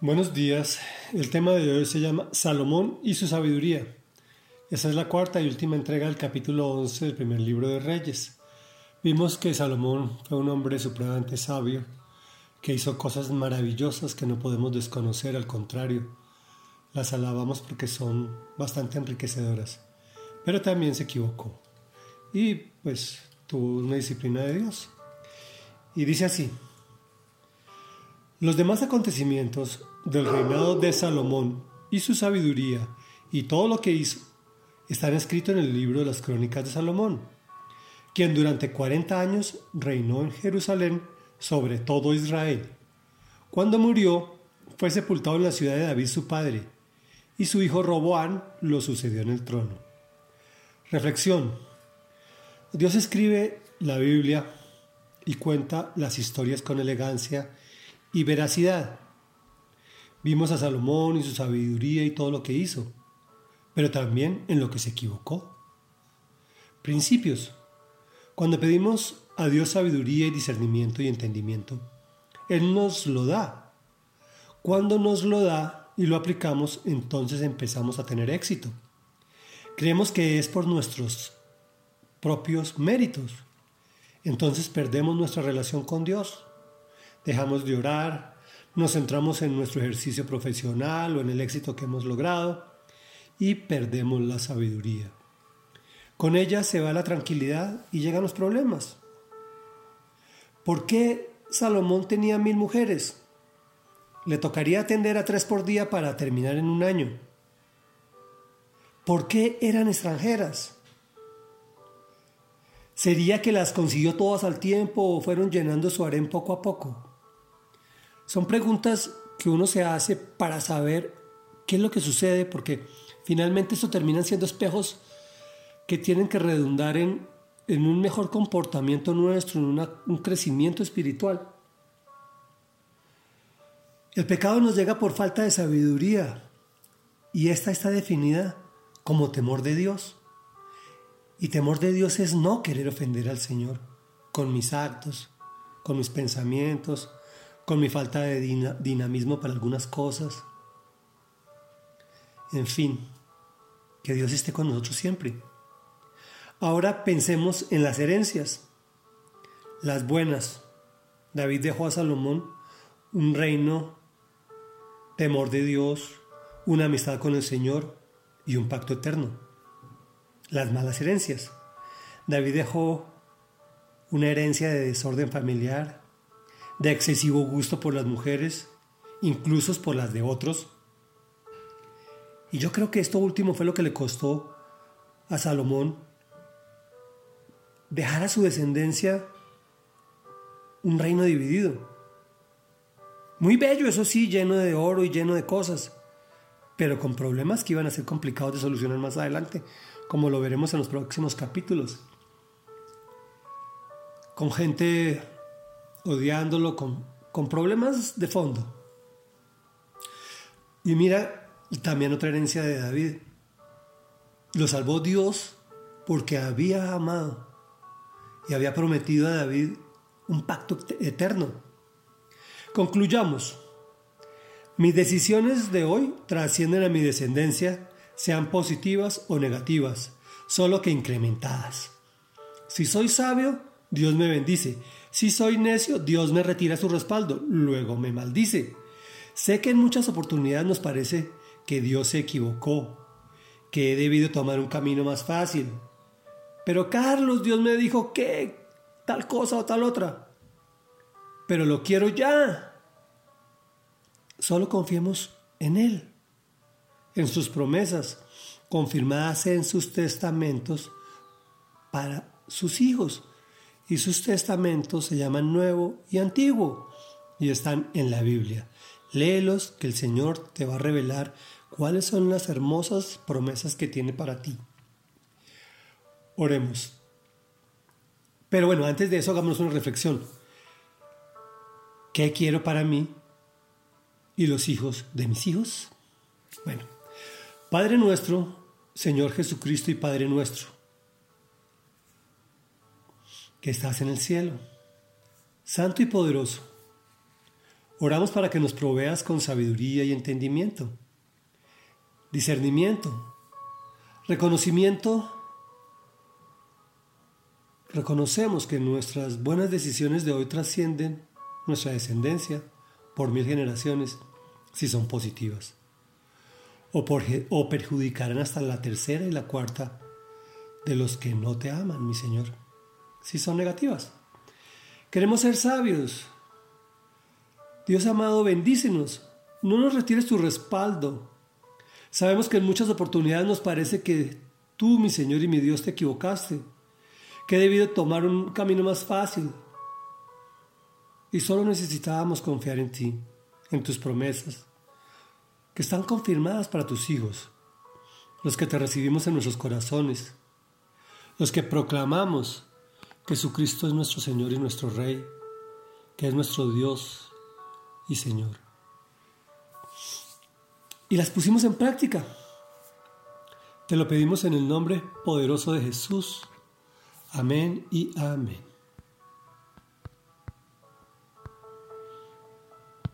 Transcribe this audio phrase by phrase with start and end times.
[0.00, 0.78] Buenos días.
[1.12, 3.96] El tema de hoy se llama Salomón y su sabiduría.
[4.70, 8.38] Esa es la cuarta y última entrega del capítulo 11 del primer libro de Reyes.
[9.02, 11.84] Vimos que Salomón fue un hombre supremamente sabio,
[12.62, 16.16] que hizo cosas maravillosas que no podemos desconocer, al contrario,
[16.92, 19.80] las alabamos porque son bastante enriquecedoras.
[20.44, 21.60] Pero también se equivocó
[22.32, 23.18] y pues
[23.48, 24.90] tuvo una disciplina de Dios.
[25.96, 26.52] Y dice así,
[28.40, 32.88] los demás acontecimientos del reinado de Salomón y su sabiduría
[33.32, 34.20] y todo lo que hizo
[34.88, 37.20] están escritos en el libro de las crónicas de Salomón,
[38.14, 41.02] quien durante 40 años reinó en Jerusalén
[41.38, 42.68] sobre todo Israel.
[43.50, 44.36] Cuando murió,
[44.76, 46.62] fue sepultado en la ciudad de David su padre,
[47.36, 49.78] y su hijo Roboán lo sucedió en el trono.
[50.90, 51.58] Reflexión.
[52.72, 54.46] Dios escribe la Biblia
[55.24, 57.50] y cuenta las historias con elegancia
[58.12, 59.00] y veracidad.
[60.22, 62.92] Vimos a Salomón y su sabiduría y todo lo que hizo,
[63.74, 65.56] pero también en lo que se equivocó.
[66.82, 67.54] Principios.
[68.34, 71.80] Cuando pedimos a Dios sabiduría y discernimiento y entendimiento,
[72.48, 73.72] Él nos lo da.
[74.62, 78.70] Cuando nos lo da y lo aplicamos, entonces empezamos a tener éxito.
[79.76, 81.32] Creemos que es por nuestros
[82.20, 83.32] propios méritos.
[84.24, 86.44] Entonces perdemos nuestra relación con Dios
[87.28, 88.36] dejamos de orar,
[88.74, 92.64] nos centramos en nuestro ejercicio profesional o en el éxito que hemos logrado
[93.38, 95.10] y perdemos la sabiduría.
[96.16, 98.96] Con ella se va la tranquilidad y llegan los problemas.
[100.64, 103.20] ¿Por qué Salomón tenía mil mujeres?
[104.24, 107.18] Le tocaría atender a tres por día para terminar en un año.
[109.04, 110.78] ¿Por qué eran extranjeras?
[112.94, 117.07] ¿Sería que las consiguió todas al tiempo o fueron llenando su harén poco a poco?
[118.28, 121.14] Son preguntas que uno se hace para saber
[121.66, 122.86] qué es lo que sucede, porque
[123.24, 125.00] finalmente eso terminan siendo espejos
[125.86, 127.26] que tienen que redundar en,
[127.68, 131.48] un mejor comportamiento nuestro, en un crecimiento espiritual.
[134.14, 136.50] El pecado nos llega por falta de sabiduría
[137.32, 138.58] y esta está definida
[139.04, 140.16] como temor de Dios.
[141.38, 143.80] Y temor de Dios es no querer ofender al Señor
[144.32, 145.30] con mis actos,
[145.82, 147.08] con mis pensamientos,
[147.68, 148.40] con mi falta de
[148.80, 150.42] dinamismo para algunas cosas.
[152.54, 153.06] En fin,
[154.02, 155.38] que Dios esté con nosotros siempre.
[156.60, 158.70] Ahora pensemos en las herencias,
[159.82, 160.64] las buenas.
[161.34, 162.50] David dejó a Salomón
[163.12, 163.98] un reino,
[165.18, 166.14] temor de Dios,
[166.64, 167.98] una amistad con el Señor
[168.46, 169.38] y un pacto eterno.
[170.48, 171.52] Las malas herencias.
[172.26, 173.12] David dejó
[174.10, 176.07] una herencia de desorden familiar,
[176.78, 178.68] de excesivo gusto por las mujeres,
[179.20, 180.68] incluso por las de otros.
[182.50, 184.54] Y yo creo que esto último fue lo que le costó
[185.28, 185.96] a Salomón
[187.90, 189.26] dejar a su descendencia
[190.82, 191.96] un reino dividido.
[193.40, 195.92] Muy bello, eso sí, lleno de oro y lleno de cosas,
[196.76, 199.62] pero con problemas que iban a ser complicados de solucionar más adelante,
[200.08, 202.00] como lo veremos en los próximos capítulos.
[204.34, 205.22] Con gente
[206.04, 208.74] odiándolo con, con problemas de fondo.
[210.84, 211.50] Y mira,
[211.82, 213.16] también otra herencia de David.
[214.54, 215.56] Lo salvó Dios
[216.06, 217.48] porque había amado
[218.48, 219.74] y había prometido a David
[220.26, 221.52] un pacto eterno.
[222.74, 223.58] Concluyamos.
[224.76, 230.12] Mis decisiones de hoy trascienden a mi descendencia, sean positivas o negativas,
[230.46, 231.90] solo que incrementadas.
[232.68, 233.60] Si soy sabio,
[233.90, 234.78] Dios me bendice.
[235.10, 238.76] Si soy necio, Dios me retira su respaldo, luego me maldice.
[239.34, 241.30] Sé que en muchas oportunidades nos parece
[241.66, 243.06] que Dios se equivocó,
[243.70, 245.70] que he debido tomar un camino más fácil.
[246.66, 248.58] Pero Carlos, Dios me dijo que
[249.06, 250.30] tal cosa o tal otra.
[251.46, 252.76] Pero lo quiero ya.
[254.38, 256.12] Solo confiemos en Él,
[257.14, 258.22] en sus promesas,
[258.68, 260.92] confirmadas en sus testamentos
[261.90, 263.24] para sus hijos
[263.88, 266.90] y sus testamentos se llaman Nuevo y Antiguo
[267.38, 268.68] y están en la Biblia.
[269.12, 271.34] Léelos que el Señor te va a revelar
[271.70, 274.58] cuáles son las hermosas promesas que tiene para ti.
[276.36, 276.92] Oremos.
[278.48, 280.22] Pero bueno, antes de eso hagamos una reflexión.
[282.12, 283.08] ¿Qué quiero para mí
[284.36, 285.88] y los hijos de mis hijos?
[286.64, 286.82] Bueno,
[287.70, 288.56] Padre nuestro,
[288.94, 290.68] Señor Jesucristo y Padre nuestro,
[293.60, 294.52] que estás en el cielo,
[295.64, 296.62] santo y poderoso.
[298.00, 300.90] Oramos para que nos proveas con sabiduría y entendimiento,
[302.30, 303.34] discernimiento,
[304.28, 305.34] reconocimiento.
[307.90, 311.26] Reconocemos que nuestras buenas decisiones de hoy trascienden
[311.66, 312.62] nuestra descendencia
[313.16, 314.18] por mil generaciones
[314.72, 315.74] si son positivas,
[316.92, 320.00] o, perjudicarán hasta la tercera y la cuarta
[320.86, 322.52] de los que no te aman, mi Señor,
[323.28, 324.10] si son negativas.
[325.10, 326.24] Queremos ser sabios.
[327.86, 329.22] Dios amado, bendícenos.
[329.60, 331.30] No nos retires tu respaldo.
[332.08, 334.40] Sabemos que en muchas oportunidades nos parece que
[334.78, 336.62] tú, mi Señor y mi Dios, te equivocaste,
[337.46, 339.52] que he debido tomar un camino más fácil.
[341.30, 343.14] Y solo necesitábamos confiar en ti,
[343.70, 344.64] en tus promesas,
[345.74, 347.50] que están confirmadas para tus hijos,
[348.42, 350.32] los que te recibimos en nuestros corazones,
[351.36, 352.67] los que proclamamos
[353.28, 355.22] Jesucristo es nuestro Señor y nuestro Rey,
[356.16, 357.30] que es nuestro Dios
[358.08, 358.58] y Señor.
[361.10, 362.24] Y las pusimos en práctica.
[363.86, 366.40] Te lo pedimos en el nombre poderoso de Jesús.
[367.32, 368.67] Amén y amén.